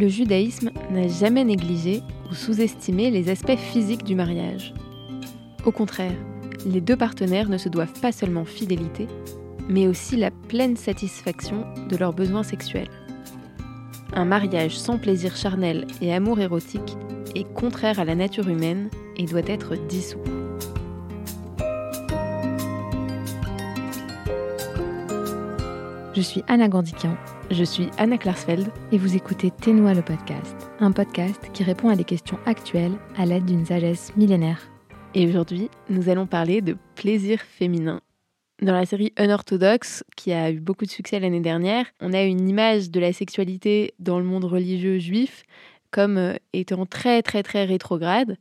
Le 0.00 0.08
judaïsme 0.08 0.70
n'a 0.90 1.08
jamais 1.08 1.44
négligé 1.44 2.02
ou 2.30 2.34
sous-estimé 2.34 3.10
les 3.10 3.28
aspects 3.28 3.58
physiques 3.58 4.02
du 4.02 4.14
mariage. 4.14 4.72
Au 5.66 5.72
contraire, 5.72 6.16
les 6.64 6.80
deux 6.80 6.96
partenaires 6.96 7.50
ne 7.50 7.58
se 7.58 7.68
doivent 7.68 8.00
pas 8.00 8.10
seulement 8.10 8.46
fidélité, 8.46 9.08
mais 9.68 9.86
aussi 9.86 10.16
la 10.16 10.30
pleine 10.30 10.78
satisfaction 10.78 11.66
de 11.90 11.98
leurs 11.98 12.14
besoins 12.14 12.44
sexuels. 12.44 12.88
Un 14.14 14.24
mariage 14.24 14.78
sans 14.78 14.96
plaisir 14.96 15.36
charnel 15.36 15.86
et 16.00 16.14
amour 16.14 16.40
érotique 16.40 16.96
est 17.34 17.52
contraire 17.52 18.00
à 18.00 18.06
la 18.06 18.14
nature 18.14 18.48
humaine 18.48 18.88
et 19.18 19.26
doit 19.26 19.40
être 19.46 19.76
dissous. 19.86 20.16
Je 26.14 26.22
suis 26.22 26.42
Anna 26.48 26.68
Gandikian, 26.68 27.18
je 27.50 27.64
suis 27.64 27.88
Anna 27.98 28.16
Klarsfeld 28.16 28.68
et 28.92 28.98
vous 28.98 29.16
écoutez 29.16 29.50
Ténois 29.50 29.94
le 29.94 30.02
podcast, 30.02 30.70
un 30.78 30.92
podcast 30.92 31.50
qui 31.52 31.64
répond 31.64 31.88
à 31.88 31.96
des 31.96 32.04
questions 32.04 32.38
actuelles 32.46 32.96
à 33.16 33.26
l'aide 33.26 33.44
d'une 33.44 33.66
sagesse 33.66 34.14
millénaire. 34.16 34.70
Et 35.14 35.26
aujourd'hui, 35.26 35.68
nous 35.88 36.08
allons 36.08 36.26
parler 36.26 36.60
de 36.60 36.76
plaisir 36.94 37.40
féminin. 37.40 38.00
Dans 38.62 38.72
la 38.72 38.86
série 38.86 39.12
Unorthodox, 39.18 40.04
qui 40.16 40.32
a 40.32 40.50
eu 40.52 40.60
beaucoup 40.60 40.84
de 40.84 40.90
succès 40.90 41.18
l'année 41.18 41.40
dernière, 41.40 41.86
on 42.00 42.12
a 42.12 42.22
une 42.22 42.48
image 42.48 42.90
de 42.90 43.00
la 43.00 43.12
sexualité 43.12 43.94
dans 43.98 44.20
le 44.20 44.24
monde 44.24 44.44
religieux 44.44 44.98
juif 44.98 45.42
comme 45.90 46.18
euh, 46.18 46.34
étant 46.52 46.86
très 46.86 47.20
très 47.22 47.42
très 47.42 47.64
rétrograde. 47.64 48.36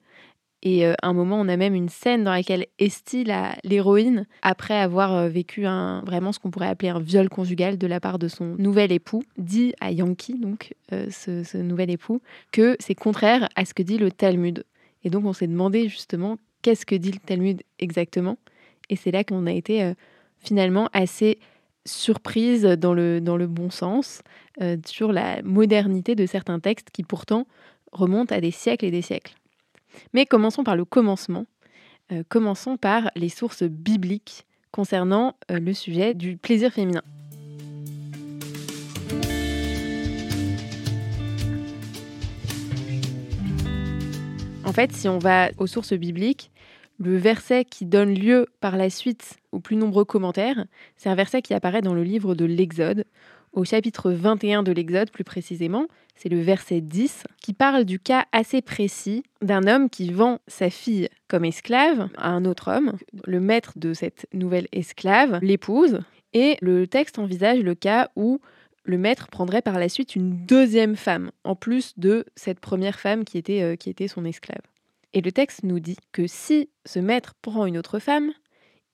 Et 0.62 0.86
à 0.86 0.96
un 1.04 1.14
moment, 1.14 1.40
on 1.40 1.48
a 1.48 1.56
même 1.56 1.74
une 1.74 1.88
scène 1.88 2.26
dans 2.26 2.32
laquelle 2.32 2.66
Esty, 2.80 3.26
l'héroïne, 3.64 4.28
après 4.42 4.78
avoir 4.78 5.14
euh, 5.14 5.30
vécu 5.30 5.66
un, 5.66 6.02
vraiment 6.02 6.34
ce 6.34 6.40
qu'on 6.40 6.52
pourrait 6.52 6.68
appeler 6.68 6.90
un 6.90 7.00
viol 7.00 7.30
conjugal 7.30 7.78
de 7.78 7.88
la 7.88 8.02
part 8.02 8.20
de 8.20 8.28
son 8.28 8.56
nouvel 8.58 8.92
époux, 8.92 9.24
dit 9.38 9.74
à 9.80 9.92
Yankee, 9.92 10.38
donc 10.38 10.74
euh, 10.92 11.08
ce, 11.10 11.58
nouvel 11.58 11.90
époux, 11.90 12.22
que 12.52 12.76
c'est 12.80 12.96
contraire 12.96 13.48
à 13.56 13.64
ce 13.64 13.74
que 13.74 13.84
dit 13.84 13.98
le 13.98 14.12
Talmud. 14.12 14.66
Et 15.06 15.10
donc 15.10 15.24
on 15.26 15.32
s'est 15.32 15.48
demandé 15.48 15.88
justement 15.88 16.38
qu'est-ce 16.62 16.86
que 16.86 16.96
dit 16.96 17.14
le 17.14 17.20
Talmud 17.20 17.64
exactement? 17.80 18.38
Et 18.90 18.98
c'est 18.98 19.12
là 19.12 19.24
qu'on 19.24 19.48
a 19.48 19.54
été 19.54 19.82
euh, 19.82 19.94
finalement 20.40 20.90
assez 20.92 21.40
surprise 21.86 22.64
dans 22.64 22.94
le, 22.94 23.22
dans 23.22 23.38
le 23.38 23.48
bon 23.48 23.72
sens 23.72 24.22
sur 24.86 25.14
la 25.14 25.42
modernité 25.42 26.14
de 26.14 26.26
certains 26.26 26.60
textes 26.60 26.90
qui 26.92 27.04
pourtant 27.04 27.48
remontent 27.94 28.36
à 28.36 28.42
des 28.42 28.52
siècles 28.52 28.86
et 28.86 28.92
des 28.92 29.02
siècles. 29.02 29.39
Mais 30.14 30.26
commençons 30.26 30.64
par 30.64 30.76
le 30.76 30.86
commencement. 30.86 31.46
Euh, 32.12 32.24
commençons 32.28 32.78
par 32.78 33.12
les 33.16 33.30
sources 33.30 33.64
bibliques 33.64 34.46
concernant 34.72 35.36
euh, 35.52 35.60
le 35.60 35.74
sujet 35.74 36.14
du 36.14 36.38
plaisir 36.38 36.72
féminin. 36.72 37.04
En 44.66 44.74
fait, 44.74 44.92
si 44.92 45.10
on 45.10 45.18
va 45.18 45.50
aux 45.58 45.68
sources 45.68 45.94
bibliques, 45.94 46.52
le 47.00 47.18
verset 47.18 47.66
qui 47.66 47.86
donne 47.86 48.14
lieu 48.14 48.48
par 48.60 48.78
la 48.78 48.90
suite 48.90 49.38
aux 49.52 49.60
plus 49.60 49.76
nombreux 49.76 50.06
commentaires, 50.06 50.66
c'est 50.98 51.10
un 51.10 51.16
verset 51.16 51.42
qui 51.42 51.54
apparaît 51.54 51.82
dans 51.82 51.94
le 51.94 52.04
livre 52.04 52.36
de 52.36 52.46
l'Exode, 52.46 53.06
au 53.54 53.64
chapitre 53.64 54.12
21 54.12 54.64
de 54.64 54.72
l'Exode 54.72 55.12
plus 55.12 55.24
précisément, 55.24 55.88
c'est 56.16 56.30
le 56.30 56.42
verset 56.42 56.82
10, 56.82 57.24
qui 57.42 57.54
parle 57.54 57.86
du 57.86 58.00
cas 58.00 58.26
assez 58.32 58.62
précis 58.62 59.24
d'un 59.42 59.68
homme 59.68 59.90
qui 59.90 60.12
vend 60.12 60.40
sa 60.48 60.70
fille 60.70 61.10
comme 61.28 61.46
esclave 61.46 62.10
à 62.18 62.30
un 62.30 62.46
autre 62.46 62.72
homme. 62.72 62.98
Le 63.26 63.40
maître 63.40 63.74
de 63.78 63.94
cette 63.94 64.28
nouvelle 64.34 64.68
esclave 64.72 65.40
l'épouse, 65.42 66.00
et 66.34 66.58
le 66.62 66.88
texte 66.88 67.20
envisage 67.20 67.60
le 67.60 67.76
cas 67.76 68.10
où 68.16 68.40
le 68.84 68.98
maître 68.98 69.28
prendrait 69.28 69.62
par 69.62 69.80
la 69.80 69.90
suite 69.90 70.16
une 70.16 70.46
deuxième 70.46 70.96
femme, 70.96 71.32
en 71.44 71.56
plus 71.56 71.98
de 71.98 72.26
cette 72.36 72.60
première 72.60 73.00
femme 73.00 73.24
qui 73.24 73.38
était, 73.38 73.62
euh, 73.62 73.76
qui 73.76 73.90
était 73.90 74.08
son 74.08 74.26
esclave. 74.26 74.62
Et 75.14 75.22
le 75.22 75.32
texte 75.32 75.64
nous 75.64 75.80
dit 75.80 75.98
que 76.12 76.28
si 76.28 76.70
ce 76.86 77.00
maître 77.00 77.34
prend 77.42 77.66
une 77.66 77.78
autre 77.78 78.00
femme, 78.00 78.32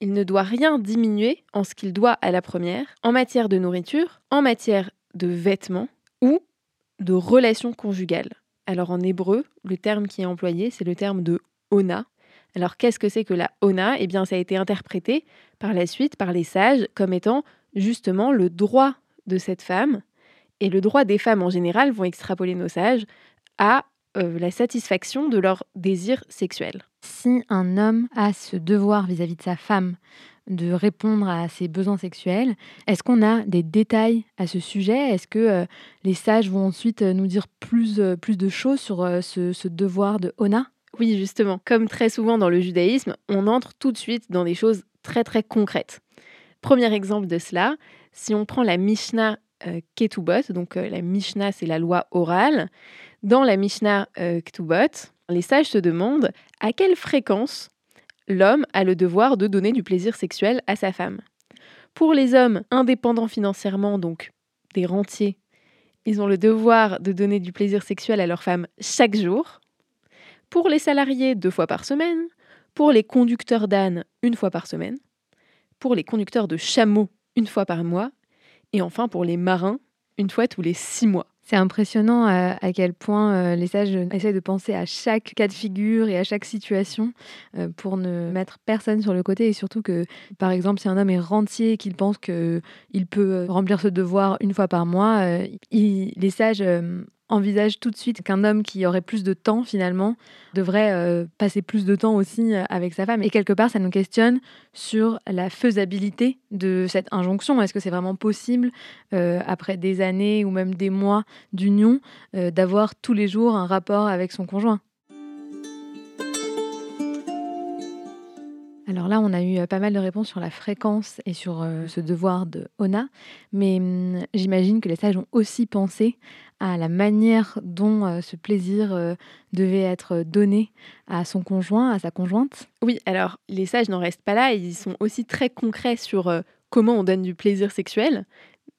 il 0.01 0.13
ne 0.13 0.23
doit 0.23 0.43
rien 0.43 0.79
diminuer 0.79 1.43
en 1.53 1.63
ce 1.63 1.75
qu'il 1.75 1.93
doit 1.93 2.13
à 2.21 2.31
la 2.31 2.41
première, 2.41 2.85
en 3.03 3.11
matière 3.11 3.49
de 3.49 3.57
nourriture, 3.57 4.21
en 4.29 4.41
matière 4.41 4.91
de 5.13 5.27
vêtements 5.27 5.87
ou 6.21 6.39
de 6.99 7.13
relations 7.13 7.73
conjugales. 7.73 8.33
Alors 8.67 8.91
en 8.91 8.99
hébreu, 8.99 9.45
le 9.63 9.77
terme 9.77 10.07
qui 10.07 10.21
est 10.21 10.25
employé, 10.25 10.71
c'est 10.71 10.83
le 10.83 10.95
terme 10.95 11.23
de 11.23 11.39
ona. 11.71 12.05
Alors 12.55 12.77
qu'est-ce 12.77 12.99
que 12.99 13.09
c'est 13.09 13.25
que 13.25 13.33
la 13.33 13.51
ona 13.61 13.99
Eh 13.99 14.07
bien, 14.07 14.25
ça 14.25 14.35
a 14.35 14.39
été 14.39 14.57
interprété 14.57 15.25
par 15.59 15.73
la 15.73 15.87
suite 15.87 16.15
par 16.15 16.31
les 16.31 16.43
sages 16.43 16.87
comme 16.95 17.13
étant 17.13 17.43
justement 17.75 18.31
le 18.31 18.49
droit 18.49 18.95
de 19.27 19.37
cette 19.37 19.61
femme. 19.61 20.01
Et 20.61 20.69
le 20.69 20.81
droit 20.81 21.03
des 21.03 21.17
femmes 21.17 21.43
en 21.43 21.49
général, 21.49 21.91
vont 21.91 22.05
extrapoler 22.05 22.55
nos 22.55 22.69
sages, 22.69 23.05
à 23.57 23.85
euh, 24.17 24.39
la 24.39 24.51
satisfaction 24.51 25.27
de 25.27 25.37
leur 25.37 25.63
désir 25.75 26.23
sexuel. 26.29 26.83
Si 27.01 27.43
un 27.49 27.77
homme 27.77 28.07
a 28.15 28.33
ce 28.33 28.55
devoir 28.55 29.07
vis-à-vis 29.07 29.35
de 29.35 29.41
sa 29.41 29.55
femme 29.55 29.95
de 30.47 30.71
répondre 30.71 31.27
à 31.27 31.49
ses 31.49 31.67
besoins 31.67 31.97
sexuels, 31.97 32.55
est-ce 32.87 33.03
qu'on 33.03 33.21
a 33.21 33.41
des 33.41 33.63
détails 33.63 34.23
à 34.37 34.47
ce 34.47 34.59
sujet? 34.59 35.09
Est-ce 35.09 35.27
que 35.27 35.39
euh, 35.39 35.65
les 36.03 36.13
sages 36.13 36.49
vont 36.49 36.67
ensuite 36.67 37.01
euh, 37.01 37.13
nous 37.13 37.27
dire 37.27 37.47
plus, 37.47 37.99
plus 38.21 38.37
de 38.37 38.47
choses 38.47 38.79
sur 38.79 38.97
ce, 39.21 39.53
ce 39.53 39.67
devoir 39.67 40.19
de 40.19 40.33
Ona 40.37 40.67
Oui, 40.99 41.17
justement. 41.17 41.59
Comme 41.65 41.87
très 41.87 42.09
souvent 42.09 42.37
dans 42.37 42.49
le 42.49 42.61
judaïsme, 42.61 43.15
on 43.27 43.47
entre 43.47 43.73
tout 43.73 43.91
de 43.91 43.97
suite 43.97 44.31
dans 44.31 44.45
des 44.45 44.55
choses 44.55 44.83
très 45.03 45.23
très 45.23 45.43
concrètes. 45.43 45.99
Premier 46.61 46.93
exemple 46.93 47.27
de 47.27 47.37
cela, 47.37 47.75
si 48.13 48.33
on 48.33 48.45
prend 48.45 48.63
la 48.63 48.77
Mishnah 48.77 49.39
Ketubot, 49.95 50.51
donc 50.51 50.75
la 50.75 51.01
Mishnah 51.01 51.51
c'est 51.51 51.65
la 51.65 51.79
loi 51.79 52.07
orale, 52.11 52.69
dans 53.25 53.43
la 53.43 53.57
Mishnah 53.57 54.07
euh, 54.19 54.39
Ktubot, 54.39 55.09
les 55.29 55.41
sages 55.41 55.65
se 55.65 55.79
demandent 55.79 56.31
à 56.59 56.71
quelle 56.71 56.95
fréquence 56.95 57.69
l'homme 58.27 58.67
a 58.71 58.83
le 58.83 58.95
devoir 58.95 59.35
de 59.35 59.47
donner 59.47 59.71
du 59.71 59.81
plaisir 59.81 60.15
sexuel 60.15 60.61
à 60.67 60.75
sa 60.75 60.93
femme. 60.93 61.19
Pour 61.95 62.13
les 62.13 62.35
hommes 62.35 62.61
indépendants 62.69 63.27
financièrement, 63.27 63.97
donc 63.97 64.31
des 64.75 64.85
rentiers, 64.85 65.39
ils 66.05 66.21
ont 66.21 66.27
le 66.27 66.37
devoir 66.37 66.99
de 66.99 67.11
donner 67.11 67.39
du 67.39 67.51
plaisir 67.51 67.81
sexuel 67.81 68.21
à 68.21 68.27
leur 68.27 68.43
femme 68.43 68.67
chaque 68.79 69.15
jour. 69.15 69.59
Pour 70.51 70.69
les 70.69 70.77
salariés, 70.77 71.33
deux 71.33 71.49
fois 71.49 71.65
par 71.65 71.83
semaine. 71.83 72.27
Pour 72.75 72.91
les 72.91 73.03
conducteurs 73.03 73.67
d'ânes, 73.67 74.03
une 74.21 74.35
fois 74.35 74.51
par 74.51 74.67
semaine. 74.67 74.97
Pour 75.79 75.95
les 75.95 76.03
conducteurs 76.03 76.47
de 76.47 76.57
chameaux, 76.57 77.09
une 77.35 77.47
fois 77.47 77.65
par 77.65 77.83
mois. 77.83 78.11
Et 78.71 78.83
enfin 78.83 79.07
pour 79.07 79.25
les 79.25 79.37
marins, 79.37 79.79
une 80.19 80.29
fois 80.29 80.47
tous 80.47 80.61
les 80.61 80.75
six 80.75 81.07
mois. 81.07 81.34
C'est 81.45 81.57
impressionnant 81.57 82.27
euh, 82.27 82.53
à, 82.59 82.73
quel 82.73 82.95
point 82.95 83.31
euh, 83.33 83.55
les 83.55 83.67
sages 83.67 83.95
essayent 84.11 84.33
de 84.33 84.39
penser 84.39 84.73
à 84.73 84.87
chaque 84.87 85.33
cas 85.35 85.47
de 85.47 85.53
figure 85.53 86.09
et 86.09 86.17
à 86.17 86.23
chaque 86.23 86.43
situation 86.43 87.13
euh, 87.55 87.69
pour 87.77 87.97
ne 87.97 88.31
mettre 88.31 88.57
personne 88.65 88.99
sur 89.03 89.13
le 89.13 89.21
côté. 89.21 89.47
Et 89.47 89.53
surtout 89.53 89.83
que, 89.83 90.05
par 90.39 90.49
exemple, 90.49 90.81
si 90.81 90.89
un 90.89 90.97
homme 90.97 91.11
est 91.11 91.19
rentier 91.19 91.73
et 91.73 91.77
qu'il 91.77 91.93
pense 91.93 92.17
qu'il 92.17 92.61
peut 93.11 93.45
remplir 93.47 93.79
ce 93.79 93.89
devoir 93.89 94.37
une 94.41 94.55
fois 94.55 94.67
par 94.67 94.87
mois, 94.87 95.23
les 95.71 96.29
sages 96.31 96.63
envisage 97.29 97.79
tout 97.79 97.91
de 97.91 97.95
suite 97.95 98.21
qu'un 98.21 98.43
homme 98.43 98.63
qui 98.63 98.85
aurait 98.85 99.01
plus 99.01 99.23
de 99.23 99.33
temps 99.33 99.63
finalement 99.63 100.15
devrait 100.53 100.91
euh, 100.91 101.25
passer 101.37 101.61
plus 101.61 101.85
de 101.85 101.95
temps 101.95 102.15
aussi 102.15 102.53
euh, 102.53 102.63
avec 102.69 102.93
sa 102.93 103.05
femme. 103.05 103.23
Et 103.23 103.29
quelque 103.29 103.53
part, 103.53 103.69
ça 103.69 103.79
nous 103.79 103.89
questionne 103.89 104.39
sur 104.73 105.19
la 105.27 105.49
faisabilité 105.49 106.37
de 106.51 106.85
cette 106.87 107.07
injonction. 107.11 107.61
Est-ce 107.61 107.73
que 107.73 107.79
c'est 107.79 107.89
vraiment 107.89 108.15
possible, 108.15 108.71
euh, 109.13 109.39
après 109.45 109.77
des 109.77 110.01
années 110.01 110.45
ou 110.45 110.51
même 110.51 110.75
des 110.75 110.89
mois 110.89 111.23
d'union, 111.53 111.99
d'avoir 112.33 112.95
tous 112.95 113.13
les 113.13 113.27
jours 113.27 113.55
un 113.55 113.65
rapport 113.65 114.07
avec 114.07 114.31
son 114.31 114.45
conjoint? 114.45 114.79
Alors 118.87 119.07
là, 119.07 119.19
on 119.19 119.33
a 119.33 119.41
eu 119.41 119.65
pas 119.67 119.79
mal 119.79 119.93
de 119.93 119.99
réponses 119.99 120.27
sur 120.27 120.39
la 120.39 120.51
fréquence 120.51 121.19
et 121.25 121.33
sur 121.33 121.65
ce 121.87 122.01
devoir 122.01 122.45
de 122.45 122.67
Ona, 122.77 123.07
mais 123.51 123.77
hum, 123.77 124.19
j'imagine 124.33 124.79
que 124.79 124.89
les 124.89 124.95
sages 124.95 125.17
ont 125.17 125.25
aussi 125.31 125.65
pensé 125.65 126.17
à 126.59 126.77
la 126.77 126.89
manière 126.89 127.59
dont 127.63 128.05
euh, 128.05 128.21
ce 128.21 128.35
plaisir 128.35 128.93
euh, 128.93 129.15
devait 129.53 129.81
être 129.81 130.23
donné 130.23 130.71
à 131.07 131.25
son 131.25 131.43
conjoint, 131.43 131.91
à 131.91 131.99
sa 131.99 132.11
conjointe. 132.11 132.69
Oui, 132.81 132.99
alors 133.05 133.39
les 133.49 133.65
sages 133.65 133.89
n'en 133.89 133.99
restent 133.99 134.21
pas 134.21 134.33
là, 134.33 134.53
ils 134.53 134.75
sont 134.75 134.95
aussi 134.99 135.25
très 135.25 135.49
concrets 135.49 135.97
sur 135.97 136.27
euh, 136.27 136.41
comment 136.69 136.93
on 136.93 137.03
donne 137.03 137.21
du 137.21 137.35
plaisir 137.35 137.71
sexuel, 137.71 138.25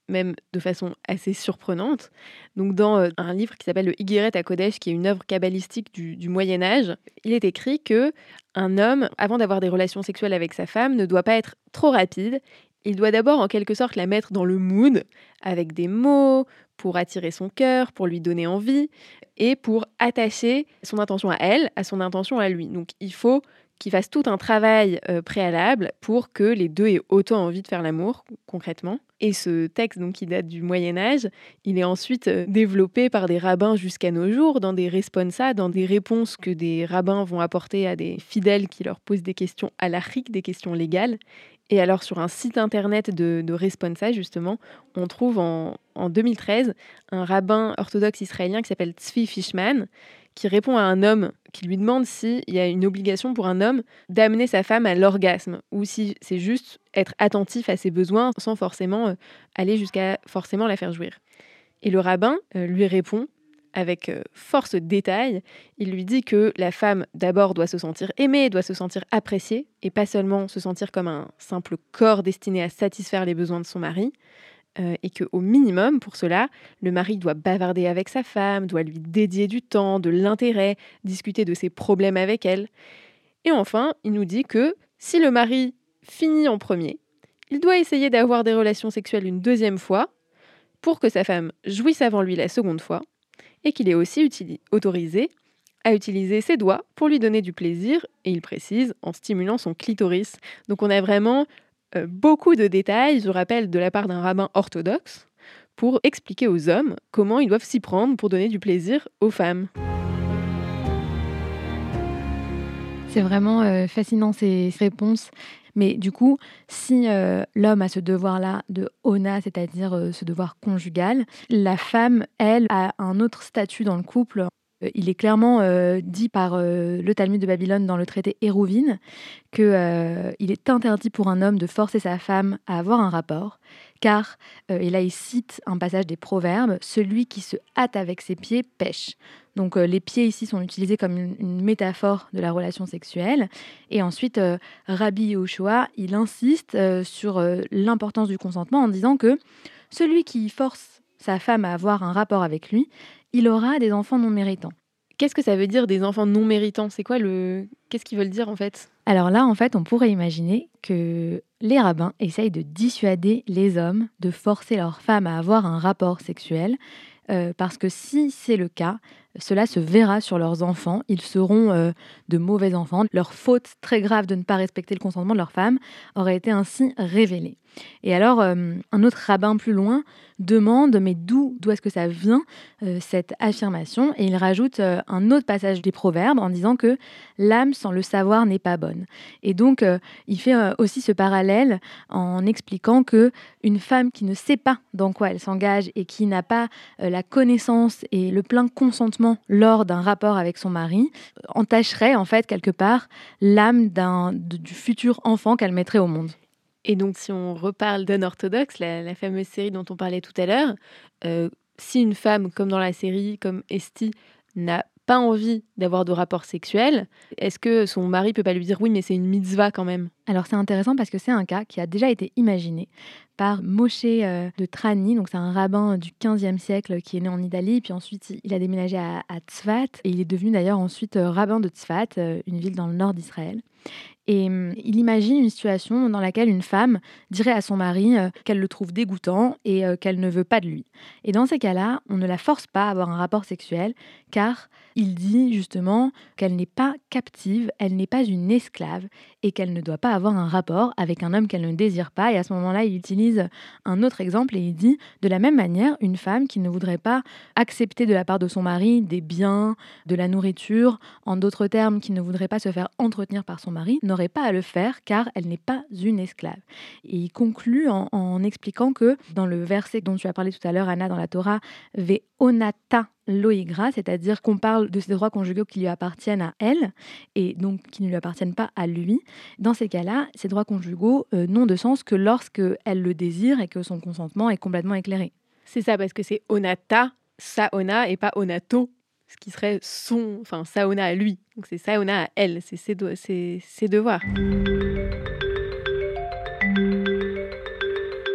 même 0.09 0.35
de 0.53 0.61
façon 0.61 0.95
assez 1.09 1.33
surprenante. 1.33 2.11
Donc 2.57 2.75
dans 2.75 3.09
un 3.17 3.35
livre 3.35 3.57
qui 3.57 3.65
s'appelle 3.65 3.87
le 3.87 4.01
Higueret 4.01 4.37
à 4.37 4.43
Kodesh, 4.43 4.79
qui 4.79 4.91
est 4.91 4.93
une 4.93 5.07
œuvre 5.07 5.25
kabbalistique 5.27 5.93
du, 5.93 6.17
du, 6.17 6.29
Moyen 6.29 6.63
Âge, 6.63 6.97
il 7.25 7.33
est 7.33 7.45
écrit 7.45 7.81
que 7.81 8.13
un 8.55 8.79
homme, 8.79 9.09
avant 9.19 9.39
d'avoir 9.39 9.61
des 9.61 9.69
relations 9.69 10.03
sexuelles 10.03 10.33
avec 10.33 10.55
sa 10.55 10.67
femme, 10.67 10.97
ne 10.97 11.07
doit 11.07 11.23
pas 11.23 11.37
être 11.37 11.57
trop 11.73 11.91
rapide. 11.91 12.41
Il 12.85 12.97
doit 12.97 13.11
d'abord 13.11 13.41
en 13.41 13.49
quelque 13.49 13.75
sorte 13.75 13.97
la 13.97 14.07
mettre 14.07 14.33
dans 14.33 14.45
le 14.45 14.59
mood, 14.59 15.05
avec 15.43 15.73
des 15.73 15.89
mots, 15.89 16.47
pour 16.77 16.97
attirer 16.97 17.31
son 17.31 17.49
cœur, 17.49 17.93
pour 17.93 18.07
lui 18.07 18.21
donner 18.21 18.47
envie 18.47 18.91
et 19.37 19.57
pour 19.57 19.87
attacher 19.99 20.67
son 20.83 20.99
intention 20.99 21.31
à 21.31 21.37
elle 21.41 21.71
à 21.77 21.85
son 21.85 22.01
intention 22.01 22.39
à 22.39 22.49
lui. 22.49 22.69
Donc 22.69 22.91
il 23.01 23.13
faut 23.13 23.43
qu'ils 23.79 23.93
fassent 23.93 24.11
tout 24.11 24.23
un 24.27 24.39
travail 24.39 25.01
euh, 25.09 25.23
préalable 25.23 25.93
pour 26.01 26.33
que 26.33 26.45
les 26.45 26.69
deux 26.69 26.87
aient 26.87 27.01
autant 27.09 27.45
envie 27.45 27.63
de 27.63 27.69
faire 27.69 27.83
l'amour, 27.83 28.25
concrètement. 28.47 28.99
Et 29.21 29.33
ce 29.33 29.67
texte, 29.67 29.99
donc, 29.99 30.15
qui 30.15 30.27
date 30.27 30.47
du 30.47 30.63
Moyen 30.63 30.97
Âge, 30.97 31.29
il 31.65 31.79
est 31.79 31.85
ensuite 31.85 32.29
euh, 32.29 32.45
développé 32.49 33.09
par 33.09 33.27
des 33.27 33.39
rabbins 33.39 33.77
jusqu'à 33.77 34.11
nos 34.11 34.31
jours, 34.31 34.61
dans 34.61 34.73
des 34.73 34.89
responsa, 34.89 35.55
dans 35.55 35.69
des 35.69 35.87
réponses 35.87 36.37
que 36.37 36.51
des 36.51 36.85
rabbins 36.85 37.25
vont 37.25 37.41
apporter 37.41 37.87
à 37.87 37.97
des 37.97 38.19
fidèles 38.19 38.69
qui 38.69 38.85
leur 38.85 39.01
posent 39.01 39.23
des 39.23 39.35
questions 39.35 39.71
halachiques, 39.79 40.31
des 40.31 40.43
questions 40.43 40.75
légales. 40.75 41.19
Et 41.69 41.81
alors 41.81 42.03
sur 42.03 42.19
un 42.19 42.29
site 42.29 42.59
internet 42.59 43.13
de, 43.13 43.43
de 43.45 43.53
Responsa, 43.53 44.13
justement, 44.13 44.59
on 44.95 45.09
trouve 45.09 45.39
en, 45.39 45.79
en 45.97 46.09
2013 46.11 46.75
un 47.11 47.25
rabbin 47.25 47.75
orthodoxe 47.77 48.21
israélien 48.21 48.63
qui 48.63 48.69
s'appelle 48.69 48.93
Tzvi 48.93 49.27
Fishman, 49.27 49.87
qui 50.37 50.47
répond 50.47 50.77
à 50.77 50.83
un 50.83 51.03
homme 51.03 51.33
qui 51.53 51.67
lui 51.67 51.77
demande 51.79 52.05
s'il 52.05 52.45
y 52.47 52.61
a 52.61 52.69
une 52.69 52.85
obligation 52.85 53.35
pour 53.35 53.49
un 53.49 53.61
homme 53.61 53.83
d'amener 54.09 54.47
sa 54.47 54.63
femme 54.63 54.87
à 54.87 54.95
l'orgasme 54.95 55.63
ou 55.73 55.85
si 55.85 56.15
c'est 56.21 56.39
juste 56.39 56.79
être 56.95 57.15
attentif 57.19 57.69
à 57.69 57.77
ses 57.77 57.91
besoins 57.91 58.31
sans 58.39 58.55
forcément 58.55 59.09
euh, 59.09 59.15
aller 59.57 59.79
jusqu'à 59.79 60.19
forcément 60.27 60.67
la 60.69 60.77
faire 60.77 60.93
jouir. 60.93 61.19
Et 61.83 61.91
le 61.91 61.99
rabbin 61.99 62.37
euh, 62.55 62.67
lui 62.67 62.87
répond 62.87 63.27
avec 63.73 64.11
euh, 64.11 64.23
force 64.33 64.75
détail. 64.75 65.43
Il 65.79 65.91
lui 65.91 66.05
dit 66.05 66.21
que 66.21 66.53
la 66.57 66.71
femme 66.71 67.07
d'abord 67.15 67.55
doit 67.55 67.67
se 67.67 67.79
sentir 67.79 68.13
aimée, 68.19 68.51
doit 68.51 68.63
se 68.63 68.75
sentir 68.75 69.05
appréciée 69.11 69.69
et 69.83 69.91
pas 69.91 70.07
seulement 70.07 70.49
se 70.49 70.61
sentir 70.61 70.93
comme 70.93 71.09
un 71.09 71.29
simple 71.39 71.77
corps 71.93 72.23
destiné 72.23 72.63
à 72.63 72.69
satisfaire 72.69 73.25
les 73.25 73.35
besoins 73.35 73.61
de 73.61 73.67
son 73.67 73.79
mari. 73.79 74.13
Euh, 74.79 74.95
et 75.03 75.11
qu'au 75.11 75.41
minimum, 75.41 76.01
pour 76.01 76.17
cela, 76.17 76.49
le 76.83 76.93
mari 76.93 77.17
doit 77.17 77.35
bavarder 77.35 77.87
avec 77.87 78.09
sa 78.09 78.23
femme, 78.23 78.67
doit 78.67 78.83
lui 78.83 78.99
dédier 78.99 79.47
du 79.47 79.63
temps, 79.63 80.01
de 80.01 80.11
l'intérêt, 80.11 80.77
discuter 81.05 81.45
de 81.45 81.55
ses 81.55 81.71
problèmes 81.71 82.17
avec 82.17 82.45
elle. 82.45 82.69
Et 83.45 83.53
enfin, 83.53 83.95
il 84.05 84.13
nous 84.13 84.25
dit 84.25 84.43
que 84.43 84.75
si 84.99 85.19
le 85.19 85.31
mari 85.31 85.75
finit 86.03 86.49
en 86.49 86.59
premier, 86.59 86.99
il 87.51 87.61
doit 87.61 87.79
essayer 87.79 88.11
d'avoir 88.11 88.45
des 88.45 88.55
relations 88.55 88.91
sexuelles 88.91 89.27
une 89.27 89.41
deuxième 89.41 89.79
fois 89.79 90.11
pour 90.81 91.01
que 91.01 91.09
sa 91.09 91.25
femme 91.25 91.53
jouisse 91.65 92.03
avant 92.03 92.23
lui 92.23 92.37
la 92.37 92.49
seconde 92.49 92.81
fois, 92.81 93.03
et 93.65 93.73
qu'il 93.73 93.89
est 93.89 93.95
aussi 93.95 94.29
autorisé 94.71 95.31
à 95.85 95.95
utiliser 95.95 96.41
ses 96.41 96.57
doigts 96.57 96.85
pour 96.97 97.09
lui 97.09 97.19
donner 97.19 97.43
du 97.43 97.53
plaisir, 97.53 98.05
et 98.25 98.31
il 98.31 98.43
précise, 98.43 98.95
en 99.03 99.13
stimulant 99.13 99.59
son 99.59 99.75
clitoris. 99.75 100.37
Donc 100.69 100.83
on 100.83 100.91
a 100.91 101.01
vraiment 101.01 101.47
beaucoup 102.09 102.55
de 102.55 102.67
détails, 102.67 103.21
je 103.21 103.31
rappelle, 103.31 103.71
de 103.71 103.79
la 103.79 103.91
part 103.91 104.09
d'un 104.09 104.21
rabbin 104.21 104.51
orthodoxe, 104.55 105.27
pour 105.77 106.01
expliquer 106.03 106.49
aux 106.49 106.69
hommes 106.69 106.97
comment 107.11 107.39
ils 107.39 107.49
doivent 107.49 107.65
s'y 107.65 107.81
prendre 107.81 108.17
pour 108.17 108.29
donner 108.29 108.49
du 108.49 108.59
plaisir 108.59 109.09
aux 109.21 109.31
femmes. 109.31 109.69
C'est 113.09 113.23
vraiment 113.23 113.63
euh, 113.63 113.87
fascinant 113.87 114.33
ces 114.33 114.73
réponses. 114.79 115.31
Mais 115.75 115.95
du 115.95 116.11
coup, 116.11 116.39
si 116.69 117.07
euh, 117.07 117.45
l'homme 117.55 117.83
a 117.83 117.89
ce 117.89 118.01
devoir-là 118.01 118.63
de 118.71 118.89
ona, 119.05 119.41
c'est-à-dire 119.43 120.11
ce 120.13 120.25
devoir 120.25 120.57
conjugal, 120.59 121.25
la 121.51 121.77
femme, 121.77 122.27
elle, 122.39 122.67
a 122.71 122.95
un 122.99 123.21
autre 123.21 123.43
statut 123.43 123.85
dans 123.85 123.97
le 123.97 124.03
couple 124.03 124.41
euh, 124.41 124.49
il 124.95 125.09
est 125.09 125.15
clairement 125.15 125.61
euh, 125.61 126.01
dit 126.03 126.29
par 126.29 126.53
euh, 126.55 127.01
le 127.01 127.15
Talmud 127.15 127.41
de 127.41 127.47
Babylone 127.47 127.87
dans 127.87 127.97
le 127.97 128.05
traité 128.05 128.37
Hérouvine 128.43 128.99
qu'il 129.53 129.65
est 130.51 130.69
interdit 130.69 131.09
pour 131.09 131.29
un 131.29 131.41
homme 131.41 131.59
de 131.59 131.67
forcer 131.67 131.99
sa 131.99 132.19
femme 132.19 132.59
à 132.67 132.79
avoir 132.79 133.01
un 133.01 133.09
rapport, 133.09 133.59
car, 134.01 134.37
et 134.69 134.91
là 134.91 135.01
il 135.01 135.11
cite 135.11 135.63
un 135.65 135.79
passage 135.79 136.07
des 136.07 136.19
Proverbes, 136.19 136.77
celui 136.83 137.25
qui 137.25 137.41
se 137.41 137.57
hâte 137.75 137.97
avec 137.97 138.21
ses 138.21 138.37
pieds 138.37 138.63
pêche. 138.63 139.17
Donc 139.55 139.77
les 139.77 140.01
pieds 140.01 140.27
ici 140.27 140.45
sont 140.45 140.61
utilisés 140.61 140.99
comme 140.99 141.17
une, 141.17 141.63
métaphore 141.63 142.29
de 142.35 142.41
la 142.43 142.53
relation 142.53 142.85
sexuelle. 142.85 143.49
Et 143.91 144.03
ensuite, 144.03 144.39
Rabbi 144.89 145.29
Yehoshua, 145.29 145.89
il 145.97 146.15
insiste 146.15 146.77
sur 147.05 147.43
l'importance 147.71 148.29
du 148.29 148.37
consentement 148.37 148.83
en 148.83 148.89
disant 148.89 149.17
que 149.17 149.39
celui 149.89 150.25
qui 150.25 150.51
force 150.51 151.01
sa 151.19 151.39
femme 151.39 151.65
à 151.65 151.73
avoir 151.73 152.03
un 152.03 152.13
rapport 152.13 152.43
avec 152.43 152.71
lui, 152.71 152.91
il 153.37 153.49
aura 153.49 153.79
des 153.79 153.93
enfants 153.93 154.19
non 154.19 154.31
méritants. 154.31 154.73
Qu'est-ce 155.19 155.35
que 155.35 155.43
ça 155.43 155.57
veut 155.57 155.67
dire 155.67 155.87
des 155.87 156.03
enfants 156.03 156.27
non 156.27 156.45
méritants? 156.45 156.89
C'est 156.91 157.05
quoi 157.05 157.19
le 157.19 157.69
qu'est-ce 157.89 158.05
qu'ils 158.05 158.19
veulent 158.19 158.31
dire 158.31 158.49
en 158.49 158.57
fait? 158.57 158.91
Alors 159.05 159.31
là 159.31 159.47
en 159.47 159.55
fait, 159.55 159.77
on 159.77 159.85
pourrait 159.85 160.11
imaginer 160.11 160.71
que 160.83 161.43
les 161.61 161.79
rabbins 161.79 162.13
essayent 162.19 162.51
de 162.51 162.63
dissuader 162.63 163.45
les 163.47 163.77
hommes 163.77 164.09
de 164.21 164.31
forcer 164.31 164.77
leurs 164.77 165.01
femmes 165.01 165.27
à 165.27 165.39
avoir 165.39 165.67
un 165.67 165.79
rapport 165.79 166.21
sexuel 166.21 166.77
euh, 167.31 167.53
parce 167.57 167.77
que 167.77 167.89
si 167.89 168.31
c'est 168.31 168.57
le 168.57 168.69
cas, 168.69 168.99
cela 169.39 169.67
se 169.67 169.81
verra 169.81 170.21
sur 170.21 170.39
leurs 170.39 170.63
enfants. 170.63 171.03
Ils 171.09 171.21
seront 171.21 171.73
euh, 171.73 171.93
de 172.29 172.39
mauvais 172.39 172.75
enfants. 172.75 173.05
Leur 173.13 173.35
faute 173.35 173.75
très 173.81 174.01
grave 174.01 174.27
de 174.27 174.35
ne 174.35 174.43
pas 174.43 174.57
respecter 174.57 174.95
le 174.95 175.01
consentement 175.01 175.35
de 175.35 175.39
leur 175.39 175.53
femme 175.53 175.79
aurait 176.15 176.37
été 176.37 176.51
ainsi 176.51 176.95
révélée. 176.97 177.59
Et 178.03 178.15
alors, 178.15 178.41
euh, 178.41 178.75
un 178.93 179.03
autre 179.03 179.19
rabbin 179.27 179.57
plus 179.57 179.73
loin 179.73 180.05
demande, 180.39 180.99
mais 181.01 181.15
d'où 181.15 181.57
est-ce 181.71 181.81
que 181.81 181.91
ça 181.91 182.09
vient, 182.09 182.43
euh, 182.83 182.99
cette 183.01 183.35
affirmation? 183.41 184.13
Et 184.19 184.27
il 184.27 184.37
rajoute 184.37 184.81
euh, 184.81 185.01
un 185.09 185.31
autre 185.31 185.47
passage 185.47 185.81
des 185.81 185.93
Proverbes 185.93 186.39
en 186.39 186.51
disant 186.51 186.77
que 186.77 186.99
l'âme 187.39 187.73
sans 187.73 187.91
le 187.91 188.03
savoir 188.03 188.45
n'est 188.45 188.59
pas 188.59 188.77
bonne. 188.77 189.07
Et 189.43 189.55
donc, 189.55 189.85
il 190.27 190.41
fait 190.41 190.55
aussi 190.79 191.01
ce 191.01 191.13
parallèle 191.13 191.81
en 192.09 192.45
expliquant 192.47 193.03
que 193.03 193.31
une 193.63 193.79
femme 193.79 194.11
qui 194.11 194.25
ne 194.25 194.35
sait 194.35 194.57
pas 194.57 194.79
dans 194.95 195.13
quoi 195.13 195.31
elle 195.31 195.41
s'engage 195.41 195.91
et 195.95 196.05
qui 196.05 196.27
n'a 196.27 196.43
pas 196.43 196.69
la 196.99 197.23
connaissance 197.23 198.05
et 198.13 198.31
le 198.31 198.43
plein 198.43 198.69
consentement 198.69 199.39
lors 199.49 199.85
d'un 199.85 200.01
rapport 200.01 200.37
avec 200.37 200.59
son 200.59 200.71
mari 200.71 201.11
entacherait 201.49 202.15
en 202.15 202.25
fait 202.25 202.47
quelque 202.47 202.71
part 202.71 203.09
l'âme 203.41 203.91
du 204.33 204.75
futur 204.75 205.21
enfant 205.25 205.57
qu'elle 205.57 205.73
mettrait 205.73 205.99
au 205.99 206.07
monde. 206.07 206.31
Et 206.89 206.95
donc, 206.95 207.19
si 207.19 207.33
on 207.33 207.55
reparle 207.55 208.05
d'Unorthodox, 208.05 208.79
la, 208.79 209.03
la 209.03 209.15
fameuse 209.17 209.49
série 209.49 209.73
dont 209.73 209.85
on 209.91 209.97
parlait 209.97 210.21
tout 210.21 210.33
à 210.41 210.47
l'heure, 210.47 210.75
euh, 211.25 211.51
si 211.79 212.01
une 212.01 212.15
femme, 212.15 212.51
comme 212.53 212.69
dans 212.69 212.79
la 212.79 212.93
série, 212.93 213.39
comme 213.39 213.65
Esti, 213.69 214.13
n'a 214.55 214.87
pas 215.05 215.19
envie 215.19 215.65
d'avoir 215.77 216.05
de 216.05 216.13
rapport 216.13 216.45
sexuel, 216.45 217.09
est-ce 217.39 217.59
que 217.59 217.87
son 217.87 218.07
mari 218.07 218.33
peut 218.33 218.45
pas 218.45 218.55
lui 218.55 218.65
dire 218.65 218.81
oui, 218.81 218.91
mais 218.91 219.03
c'est 219.03 219.15
une 219.17 219.27
mitzvah 219.27 219.73
quand 219.73 219.85
même? 219.85 220.11
Alors 220.29 220.47
c'est 220.47 220.57
intéressant 220.57 220.97
parce 220.97 221.11
que 221.11 221.19
c'est 221.19 221.31
un 221.31 221.45
cas 221.45 221.65
qui 221.65 221.81
a 221.81 221.87
déjà 221.87 222.11
été 222.11 222.33
imaginé 222.37 222.89
par 223.37 223.63
Moshe 223.63 224.05
euh, 224.05 224.51
de 224.59 224.67
Trani, 224.67 225.15
donc 225.15 225.29
c'est 225.29 225.37
un 225.37 225.53
rabbin 225.53 225.99
du 225.99 226.11
15e 226.21 226.59
siècle 226.59 227.01
qui 227.01 227.17
est 227.17 227.21
né 227.21 227.29
en 227.29 227.41
Italie, 227.41 227.81
puis 227.81 227.93
ensuite 227.93 228.35
il 228.43 228.53
a 228.53 228.59
déménagé 228.59 228.97
à, 228.97 229.23
à 229.29 229.39
Tzfat, 229.39 230.01
et 230.05 230.09
il 230.11 230.21
est 230.21 230.25
devenu 230.25 230.51
d'ailleurs 230.51 230.81
ensuite 230.81 231.17
euh, 231.17 231.31
rabbin 231.31 231.61
de 231.61 231.69
Tzfat, 231.69 232.17
une 232.47 232.59
ville 232.59 232.75
dans 232.75 232.89
le 232.89 232.95
nord 232.95 233.15
d'Israël. 233.15 233.61
Et 234.27 234.47
hum, 234.47 234.73
il 234.77 234.97
imagine 234.97 235.39
une 235.39 235.51
situation 235.51 236.09
dans 236.11 236.21
laquelle 236.21 236.49
une 236.49 236.63
femme 236.63 236.99
dirait 237.31 237.53
à 237.53 237.61
son 237.61 237.77
mari 237.77 238.19
euh, 238.19 238.31
qu'elle 238.45 238.59
le 238.59 238.69
trouve 238.69 238.93
dégoûtant 238.93 239.57
et 239.65 239.87
euh, 239.87 239.97
qu'elle 239.97 240.19
ne 240.19 240.29
veut 240.29 240.45
pas 240.45 240.61
de 240.61 240.67
lui. 240.67 240.85
Et 241.25 241.33
dans 241.33 241.47
ces 241.47 241.59
cas-là, 241.59 242.01
on 242.09 242.17
ne 242.17 242.27
la 242.27 242.39
force 242.39 242.67
pas 242.67 242.89
à 242.89 242.91
avoir 242.91 243.11
un 243.11 243.17
rapport 243.17 243.45
sexuel 243.45 243.95
car 244.31 244.69
il 244.97 245.15
dit 245.15 245.53
justement 245.53 246.11
qu'elle 246.37 246.57
n'est 246.57 246.67
pas 246.67 246.95
captive, 247.11 247.71
elle 247.79 247.95
n'est 247.95 248.07
pas 248.07 248.25
une 248.25 248.51
esclave 248.51 249.07
et 249.43 249.53
qu'elle 249.53 249.73
ne 249.73 249.81
doit 249.81 249.99
pas 249.99 250.13
avoir 250.17 250.37
un 250.37 250.49
rapport 250.49 250.93
avec 250.97 251.23
un 251.23 251.33
homme 251.33 251.47
qu'elle 251.47 251.63
ne 251.63 251.73
désire 251.73 252.11
pas. 252.11 252.33
Et 252.33 252.39
à 252.39 252.43
ce 252.43 252.53
moment-là, 252.55 252.85
il 252.85 252.97
utilise 252.97 253.49
un 253.85 254.03
autre 254.03 254.21
exemple 254.21 254.57
et 254.57 254.61
il 254.61 254.75
dit 254.75 254.99
de 255.23 255.29
la 255.29 255.39
même 255.39 255.57
manière, 255.57 255.97
une 256.01 256.17
femme 256.17 256.49
qui 256.49 256.59
ne 256.59 256.69
voudrait 256.69 256.99
pas 256.99 257.23
accepter 257.55 258.07
de 258.07 258.15
la 258.15 258.25
part 258.25 258.39
de 258.39 258.49
son 258.49 258.63
mari 258.63 259.03
des 259.03 259.21
biens, 259.21 259.77
de 260.07 260.15
la 260.15 260.29
nourriture, 260.29 260.99
en 261.25 261.37
d'autres 261.37 261.67
termes, 261.67 262.01
qui 262.01 262.13
ne 262.13 262.21
voudrait 262.21 262.49
pas 262.49 262.59
se 262.59 262.73
faire 262.73 262.89
entretenir 262.99 263.45
par 263.45 263.61
son 263.61 263.71
mari, 263.71 263.99
n'aurait 264.03 264.29
pas 264.29 264.45
à 264.45 264.53
le 264.53 264.63
faire 264.63 265.05
car 265.05 265.29
elle 265.35 265.47
n'est 265.47 265.57
pas 265.57 265.85
une 265.91 266.19
esclave. 266.19 266.61
Et 267.05 267.17
il 267.17 267.31
conclut 267.31 267.89
en, 267.89 268.09
en 268.13 268.43
expliquant 268.43 268.93
que 268.93 269.17
dans 269.35 269.47
le 269.47 269.63
verset 269.63 270.01
dont 270.01 270.17
tu 270.17 270.27
as 270.27 270.33
parlé 270.33 270.53
tout 270.53 270.67
à 270.67 270.73
l'heure, 270.73 270.89
Anna, 270.89 271.09
dans 271.09 271.17
la 271.17 271.29
Torah, 271.29 271.61
Ve 271.97 272.21
onata 272.39 273.09
loïgra, 273.27 273.93
c'est-à-dire 273.93 274.43
qu'on 274.43 274.59
parle 274.59 274.91
de 274.91 275.01
ces 275.01 275.13
droits 275.13 275.31
conjugaux 275.31 275.65
qui 275.65 275.81
lui 275.81 275.87
appartiennent 275.87 276.43
à 276.43 276.55
elle 276.59 276.93
et 277.35 277.55
donc 277.55 277.83
qui 277.91 278.03
ne 278.03 278.09
lui 278.09 278.17
appartiennent 278.17 278.55
pas 278.55 278.71
à 278.77 278.87
lui. 278.87 279.21
Dans 279.59 279.75
ces 279.75 279.89
cas-là, 279.89 280.29
ces 280.35 280.49
droits 280.49 280.65
conjugaux 280.65 281.27
euh, 281.35 281.47
n'ont 281.47 281.67
de 281.67 281.77
sens 281.77 282.03
que 282.03 282.15
lorsque 282.15 282.63
elle 282.85 283.03
le 283.03 283.15
désire 283.15 283.61
et 283.61 283.69
que 283.69 283.83
son 283.83 284.01
consentement 284.01 284.51
est 284.51 284.57
complètement 284.57 284.95
éclairé. 284.95 285.33
C'est 285.65 285.83
ça, 285.83 285.99
parce 285.99 286.13
que 286.13 286.23
c'est 286.23 286.43
onata, 286.49 287.13
saona 287.39 288.09
et 288.09 288.17
pas 288.17 288.33
onato, 288.37 288.91
ce 289.29 289.37
qui 289.37 289.51
serait 289.51 289.79
son, 289.83 290.39
enfin 290.41 290.65
saona 290.65 291.07
à 291.07 291.15
lui. 291.15 291.39
Donc 291.57 291.67
c'est 291.67 291.79
saona 291.79 292.25
à 292.25 292.29
elle, 292.37 292.61
c'est 292.63 292.77
ses, 292.77 293.61
ses 293.61 293.89
devoirs. 293.89 294.23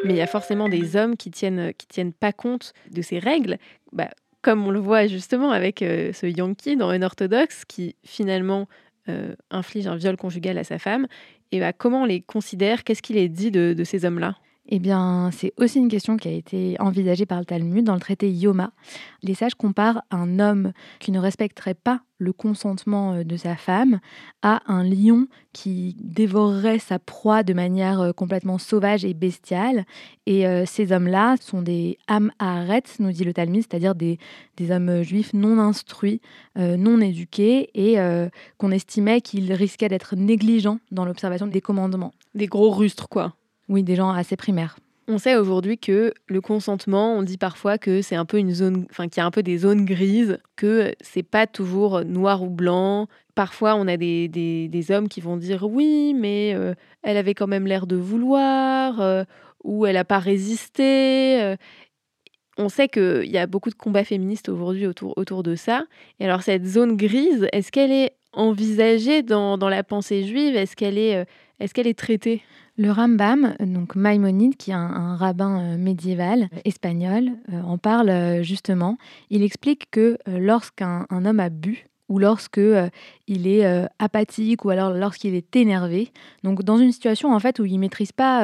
Mais 0.03 0.13
il 0.13 0.17
y 0.17 0.21
a 0.21 0.27
forcément 0.27 0.67
des 0.67 0.95
hommes 0.95 1.15
qui 1.15 1.29
tiennent, 1.31 1.73
qui 1.73 1.87
tiennent 1.87 2.13
pas 2.13 2.33
compte 2.33 2.73
de 2.89 3.01
ces 3.01 3.19
règles. 3.19 3.57
Bah, 3.93 4.09
comme 4.41 4.65
on 4.65 4.71
le 4.71 4.79
voit 4.79 5.07
justement 5.07 5.51
avec 5.51 5.81
euh, 5.81 6.13
ce 6.13 6.25
Yankee 6.25 6.75
dans 6.75 6.89
un 6.89 7.01
orthodoxe 7.01 7.63
qui 7.65 7.95
finalement 8.03 8.67
euh, 9.09 9.35
inflige 9.49 9.87
un 9.87 9.95
viol 9.95 10.17
conjugal 10.17 10.57
à 10.57 10.63
sa 10.63 10.79
femme, 10.79 11.07
et 11.51 11.59
bah, 11.59 11.73
comment 11.73 12.03
on 12.03 12.05
les 12.05 12.21
considère? 12.21 12.83
Qu'est-ce 12.83 13.01
qu'il 13.01 13.17
est 13.17 13.29
dit 13.29 13.51
de, 13.51 13.83
ces 13.83 14.05
hommes-là? 14.05 14.35
Eh 14.67 14.79
bien, 14.79 15.31
c'est 15.33 15.53
aussi 15.57 15.79
une 15.79 15.89
question 15.89 16.17
qui 16.17 16.27
a 16.27 16.31
été 16.31 16.75
envisagée 16.79 17.25
par 17.25 17.39
le 17.39 17.45
Talmud 17.45 17.83
dans 17.83 17.95
le 17.95 17.99
traité 17.99 18.31
Yoma. 18.31 18.71
Les 19.23 19.33
sages 19.33 19.55
comparent 19.55 20.03
un 20.11 20.39
homme 20.39 20.71
qui 20.99 21.11
ne 21.11 21.19
respecterait 21.19 21.73
pas 21.73 22.01
le 22.19 22.31
consentement 22.31 23.13
euh, 23.13 23.23
de 23.23 23.35
sa 23.35 23.55
femme 23.55 23.99
à 24.43 24.61
un 24.71 24.83
lion 24.83 25.27
qui 25.51 25.97
dévorerait 25.99 26.77
sa 26.77 26.99
proie 26.99 27.41
de 27.41 27.53
manière 27.53 27.99
euh, 27.99 28.11
complètement 28.13 28.59
sauvage 28.59 29.03
et 29.03 29.15
bestiale. 29.15 29.85
Et 30.27 30.47
euh, 30.47 30.65
ces 30.67 30.91
hommes-là 30.91 31.37
sont 31.41 31.63
des 31.63 31.97
am 32.07 32.31
nous 32.99 33.11
dit 33.11 33.23
le 33.23 33.33
Talmud, 33.33 33.63
c'est-à-dire 33.67 33.95
des, 33.95 34.19
hommes 34.69 35.01
juifs 35.01 35.33
non 35.33 35.57
instruits, 35.57 36.21
non 36.55 37.01
éduqués 37.01 37.69
et 37.73 37.97
qu'on 38.57 38.71
estimait 38.71 39.21
qu'ils 39.21 39.51
risquaient 39.53 39.89
d'être 39.89 40.15
négligents 40.15 40.79
dans 40.91 41.03
l'observation 41.03 41.47
des 41.47 41.61
commandements. 41.61 42.13
Des 42.35 42.45
gros 42.45 42.69
rustres, 42.69 43.09
quoi. 43.09 43.33
Oui, 43.71 43.83
des 43.83 43.95
gens 43.95 44.09
assez 44.09 44.35
primaires. 44.35 44.77
On 45.07 45.17
sait 45.17 45.37
aujourd'hui 45.37 45.77
que 45.77 46.13
le 46.27 46.41
consentement, 46.41 47.15
on 47.15 47.23
dit 47.23 47.37
parfois 47.37 47.77
que 47.77 48.01
c'est 48.01 48.17
un 48.17 48.25
peu 48.25 48.37
une 48.37 48.53
zone, 48.53 48.85
enfin 48.91 49.07
qu'il 49.07 49.21
y 49.21 49.23
a 49.23 49.25
un 49.25 49.31
peu 49.31 49.43
des 49.43 49.59
zones 49.59 49.85
grises, 49.85 50.39
que 50.57 50.93
c'est 50.99 51.23
pas 51.23 51.47
toujours 51.47 52.03
noir 52.03 52.43
ou 52.43 52.49
blanc. 52.49 53.07
Parfois, 53.33 53.75
on 53.75 53.87
a 53.87 53.95
des, 53.95 54.27
des, 54.27 54.91
hommes 54.91 55.07
qui 55.07 55.21
vont 55.21 55.37
dire 55.37 55.63
oui, 55.63 56.13
mais 56.13 56.51
euh, 56.53 56.73
elle 57.01 57.15
avait 57.15 57.33
quand 57.33 57.47
même 57.47 57.65
l'air 57.65 57.87
de 57.87 57.95
vouloir, 57.95 58.99
euh, 58.99 59.23
ou 59.63 59.85
elle 59.85 59.95
n'a 59.95 60.03
pas 60.03 60.19
résisté. 60.19 61.41
Euh. 61.41 61.55
On 62.57 62.67
sait 62.67 62.89
qu'il 62.89 63.31
y 63.31 63.37
a 63.37 63.47
beaucoup 63.47 63.69
de 63.69 63.75
combats 63.75 64.03
féministes 64.03 64.49
aujourd'hui 64.49 64.85
autour, 64.85 65.17
autour 65.17 65.43
de 65.43 65.55
ça. 65.55 65.85
Et 66.19 66.25
alors, 66.25 66.41
cette 66.41 66.65
zone 66.65 66.97
grise, 66.97 67.47
est-ce 67.53 67.71
qu'elle 67.71 67.91
est 67.91 68.17
envisagée 68.33 69.23
dans, 69.23 69.57
dans 69.57 69.69
la 69.69 69.83
pensée 69.85 70.25
juive? 70.25 70.57
Est-ce 70.57 70.75
qu'elle 70.75 70.97
est, 70.97 71.25
est, 71.61 71.73
qu'elle 71.73 71.87
est 71.87 71.97
traitée? 71.97 72.43
Le 72.77 72.91
Rambam, 72.91 73.55
donc 73.59 73.95
Maïmonide, 73.95 74.55
qui 74.55 74.71
est 74.71 74.75
un, 74.75 75.15
rabbin 75.15 75.59
euh, 75.59 75.77
médiéval 75.77 76.49
euh, 76.53 76.59
espagnol, 76.65 77.31
euh, 77.51 77.61
en 77.61 77.77
parle 77.77 78.41
justement. 78.43 78.97
Il 79.29 79.43
explique 79.43 79.89
que 79.91 80.17
lorsqu'un 80.27 81.05
homme 81.11 81.39
a 81.39 81.49
bu, 81.49 81.87
ou 82.09 82.19
lorsque 82.19 82.59
il 83.27 83.47
est 83.47 83.87
apathique, 83.97 84.65
ou 84.65 84.69
alors 84.69 84.91
lorsqu'il 84.91 85.33
est 85.33 85.55
énervé, 85.55 86.11
donc 86.43 86.61
dans 86.63 86.77
une 86.77 86.91
situation 86.91 87.33
en 87.33 87.39
fait 87.39 87.59
où 87.59 87.65
il 87.65 87.79
maîtrise 87.79 88.11
pas 88.11 88.43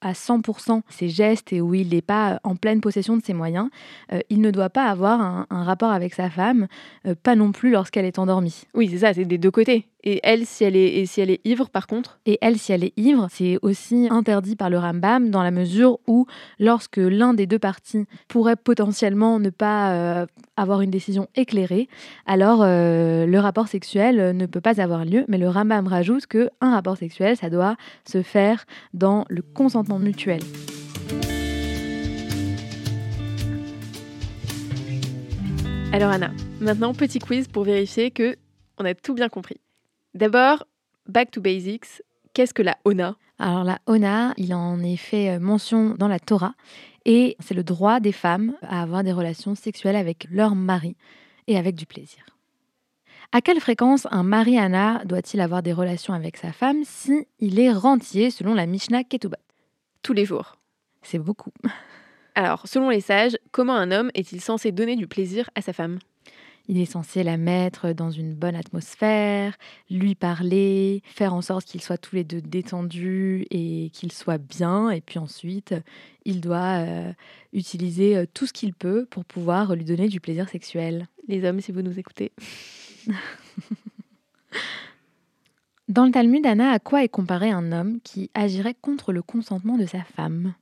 à 0.00 0.12
100% 0.12 0.82
ses 0.88 1.08
gestes 1.08 1.52
et 1.52 1.60
où 1.60 1.74
il 1.74 1.88
n'est 1.88 2.02
pas 2.02 2.40
en 2.44 2.56
pleine 2.56 2.80
possession 2.80 3.16
de 3.16 3.24
ses 3.24 3.34
moyens, 3.34 3.68
euh, 4.12 4.20
il 4.30 4.40
ne 4.40 4.50
doit 4.50 4.70
pas 4.70 4.86
avoir 4.86 5.20
un, 5.20 5.46
rapport 5.64 5.90
avec 5.90 6.14
sa 6.14 6.30
femme, 6.30 6.68
euh, 7.06 7.14
pas 7.20 7.34
non 7.34 7.52
plus 7.52 7.70
lorsqu'elle 7.70 8.04
est 8.04 8.18
endormie. 8.18 8.62
Oui, 8.74 8.88
c'est 8.90 8.98
ça, 8.98 9.14
c'est 9.14 9.24
des 9.24 9.38
deux 9.38 9.50
côtés. 9.50 9.86
Et 10.04 10.20
elle, 10.22 10.46
si 10.46 10.62
elle 10.62 10.76
est, 10.76 10.98
et 10.98 11.06
si 11.06 11.20
elle 11.20 11.30
est 11.30 11.40
ivre, 11.44 11.68
par 11.68 11.86
contre 11.86 12.20
Et 12.26 12.38
elle, 12.40 12.58
si 12.58 12.72
elle 12.72 12.84
est 12.84 12.92
ivre, 12.96 13.26
c'est 13.30 13.58
aussi 13.62 14.06
interdit 14.10 14.54
par 14.54 14.70
le 14.70 14.78
Rambam 14.78 15.30
dans 15.30 15.42
la 15.42 15.50
mesure 15.50 15.98
où, 16.06 16.26
lorsque 16.60 16.98
l'un 16.98 17.34
des 17.34 17.46
deux 17.46 17.58
parties 17.58 18.04
pourrait 18.28 18.56
potentiellement 18.56 19.40
ne 19.40 19.50
pas 19.50 19.92
euh, 19.92 20.26
avoir 20.56 20.80
une 20.82 20.90
décision 20.90 21.28
éclairée, 21.34 21.88
alors 22.26 22.64
le 22.64 23.38
rapport 23.38 23.68
sexuel 23.68 24.36
ne 24.36 24.46
peut 24.46 24.60
pas 24.60 24.80
avoir 24.80 25.04
lieu. 25.04 25.24
Mais 25.28 25.38
le 25.38 25.48
Rambam 25.48 25.86
rajoute 25.88 26.26
que 26.26 26.50
un 26.60 26.72
rapport 26.72 26.96
sexuel, 26.96 27.36
ça 27.36 27.50
doit 27.50 27.76
se 28.08 28.22
faire 28.22 28.64
dans 28.94 29.24
le 29.28 29.42
consentement 29.42 29.98
mutuel. 29.98 30.40
Alors 35.92 36.10
Anna, 36.10 36.30
maintenant 36.60 36.92
petit 36.92 37.18
quiz 37.18 37.48
pour 37.48 37.64
vérifier 37.64 38.10
que 38.10 38.36
on 38.78 38.84
a 38.84 38.94
tout 38.94 39.14
bien 39.14 39.30
compris. 39.30 39.56
D'abord, 40.16 40.66
back 41.06 41.30
to 41.30 41.42
basics, 41.42 42.02
qu'est-ce 42.32 42.54
que 42.54 42.62
la 42.62 42.78
ona 42.86 43.16
Alors 43.38 43.64
la 43.64 43.78
ona, 43.84 44.32
il 44.38 44.54
en 44.54 44.82
est 44.82 44.96
fait 44.96 45.38
mention 45.38 45.90
dans 45.90 46.08
la 46.08 46.18
Torah 46.18 46.54
et 47.04 47.36
c'est 47.38 47.52
le 47.52 47.62
droit 47.62 48.00
des 48.00 48.12
femmes 48.12 48.54
à 48.62 48.80
avoir 48.80 49.04
des 49.04 49.12
relations 49.12 49.54
sexuelles 49.54 49.94
avec 49.94 50.26
leur 50.30 50.54
mari 50.54 50.96
et 51.48 51.58
avec 51.58 51.74
du 51.74 51.84
plaisir. 51.84 52.24
À 53.30 53.42
quelle 53.42 53.60
fréquence 53.60 54.06
un 54.10 54.22
mari 54.22 54.58
Anna 54.58 55.02
doit-il 55.04 55.38
avoir 55.42 55.62
des 55.62 55.74
relations 55.74 56.14
avec 56.14 56.38
sa 56.38 56.50
femme 56.50 56.82
si 56.84 57.26
il 57.38 57.60
est 57.60 57.70
rentier 57.70 58.30
selon 58.30 58.54
la 58.54 58.64
Mishnah 58.64 59.04
Ketubot? 59.04 59.36
Tous 60.00 60.14
les 60.14 60.24
jours. 60.24 60.56
C'est 61.02 61.18
beaucoup. 61.18 61.52
Alors, 62.34 62.66
selon 62.66 62.88
les 62.88 63.02
sages, 63.02 63.36
comment 63.50 63.74
un 63.74 63.90
homme 63.90 64.10
est-il 64.14 64.40
censé 64.40 64.72
donner 64.72 64.96
du 64.96 65.06
plaisir 65.06 65.50
à 65.54 65.60
sa 65.60 65.74
femme? 65.74 65.98
Il 66.68 66.80
est 66.80 66.86
censé 66.86 67.22
la 67.22 67.36
mettre 67.36 67.92
dans 67.92 68.10
une 68.10 68.34
bonne 68.34 68.56
atmosphère, 68.56 69.56
lui 69.90 70.14
parler, 70.14 71.02
faire 71.04 71.34
en 71.34 71.42
sorte 71.42 71.66
qu'ils 71.66 71.82
soient 71.82 71.98
tous 71.98 72.16
les 72.16 72.24
deux 72.24 72.40
détendus 72.40 73.46
et 73.50 73.90
qu'ils 73.92 74.12
soient 74.12 74.38
bien. 74.38 74.90
Et 74.90 75.00
puis 75.00 75.18
ensuite, 75.18 75.74
il 76.24 76.40
doit 76.40 76.80
euh, 76.80 77.12
utiliser 77.52 78.16
euh, 78.16 78.26
tout 78.32 78.46
ce 78.46 78.52
qu'il 78.52 78.74
peut 78.74 79.06
pour 79.10 79.24
pouvoir 79.24 79.74
lui 79.76 79.84
donner 79.84 80.08
du 80.08 80.20
plaisir 80.20 80.48
sexuel. 80.48 81.06
Les 81.28 81.44
hommes, 81.44 81.60
si 81.60 81.72
vous 81.72 81.82
nous 81.82 81.98
écoutez. 81.98 82.32
Dans 85.88 86.04
le 86.04 86.10
Talmud, 86.10 86.44
Anna, 86.44 86.72
à 86.72 86.80
quoi 86.80 87.04
est 87.04 87.08
comparé 87.08 87.50
un 87.50 87.70
homme 87.70 88.00
qui 88.02 88.30
agirait 88.34 88.74
contre 88.74 89.12
le 89.12 89.22
consentement 89.22 89.78
de 89.78 89.86
sa 89.86 90.02
femme? 90.02 90.54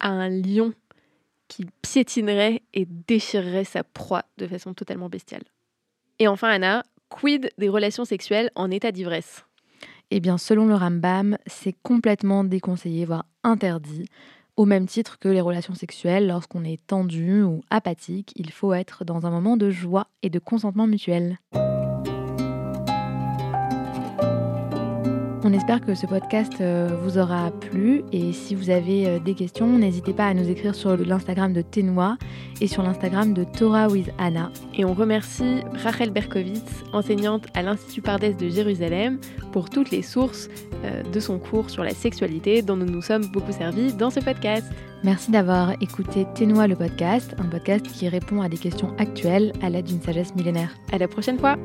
À 0.00 0.10
un 0.10 0.28
lion 0.28 0.74
qui 1.48 1.66
piétinerait 1.82 2.62
et 2.74 2.86
déchirerait 2.86 3.64
sa 3.64 3.84
proie 3.84 4.24
de 4.38 4.46
façon 4.46 4.74
totalement 4.74 5.08
bestiale. 5.08 5.44
Et 6.18 6.28
enfin, 6.28 6.48
Anna, 6.48 6.82
quid 7.08 7.50
des 7.58 7.68
relations 7.68 8.04
sexuelles 8.04 8.50
en 8.54 8.70
état 8.70 8.92
d'ivresse? 8.92 9.44
Eh 10.10 10.20
bien, 10.20 10.38
selon 10.38 10.66
le 10.66 10.74
Rambam, 10.74 11.36
c'est 11.46 11.74
complètement 11.82 12.44
déconseillé, 12.44 13.04
voire 13.04 13.26
interdit. 13.42 14.06
Au 14.56 14.64
même 14.64 14.86
titre 14.86 15.18
que 15.18 15.28
les 15.28 15.40
relations 15.40 15.74
sexuelles, 15.74 16.28
lorsqu'on 16.28 16.64
est 16.64 16.84
tendu 16.86 17.42
ou 17.42 17.62
apathique, 17.70 18.32
il 18.36 18.50
faut 18.50 18.72
être 18.72 19.04
dans 19.04 19.26
un 19.26 19.30
moment 19.30 19.56
de 19.56 19.70
joie 19.70 20.06
et 20.22 20.30
de 20.30 20.38
consentement 20.38 20.86
mutuel. 20.86 21.38
On 25.48 25.52
espère 25.52 25.80
que 25.80 25.94
ce 25.94 26.06
podcast 26.06 26.54
euh, 26.60 26.88
vous 27.04 27.18
aura 27.18 27.52
plu 27.52 28.02
et 28.10 28.32
si 28.32 28.56
vous 28.56 28.68
avez 28.68 29.06
euh, 29.06 29.20
des 29.20 29.34
questions, 29.34 29.78
n'hésitez 29.78 30.12
pas 30.12 30.26
à 30.26 30.34
nous 30.34 30.50
écrire 30.50 30.74
sur 30.74 30.96
l'Instagram 30.96 31.52
de 31.52 31.62
Ténois 31.62 32.18
et 32.60 32.66
sur 32.66 32.82
l'Instagram 32.82 33.32
de 33.32 33.44
Torah 33.44 33.86
with 33.86 34.10
Anna. 34.18 34.50
Et 34.74 34.84
on 34.84 34.92
remercie 34.92 35.60
Rachel 35.84 36.10
Berkowitz, 36.10 36.82
enseignante 36.92 37.46
à 37.54 37.62
l'Institut 37.62 38.02
Pardès 38.02 38.34
de 38.34 38.48
Jérusalem, 38.48 39.20
pour 39.52 39.70
toutes 39.70 39.92
les 39.92 40.02
sources 40.02 40.48
euh, 40.84 41.04
de 41.04 41.20
son 41.20 41.38
cours 41.38 41.70
sur 41.70 41.84
la 41.84 41.94
sexualité 41.94 42.60
dont 42.60 42.76
nous 42.76 42.84
nous 42.84 43.02
sommes 43.02 43.26
beaucoup 43.26 43.52
servis 43.52 43.92
dans 43.92 44.10
ce 44.10 44.18
podcast. 44.18 44.66
Merci 45.04 45.30
d'avoir 45.30 45.80
écouté 45.80 46.26
Ténois 46.34 46.66
le 46.66 46.74
podcast, 46.74 47.36
un 47.38 47.46
podcast 47.46 47.86
qui 47.86 48.08
répond 48.08 48.42
à 48.42 48.48
des 48.48 48.58
questions 48.58 48.96
actuelles 48.98 49.52
à 49.62 49.70
l'aide 49.70 49.86
d'une 49.86 50.02
sagesse 50.02 50.34
millénaire. 50.34 50.74
À 50.90 50.98
la 50.98 51.06
prochaine 51.06 51.38
fois! 51.38 51.56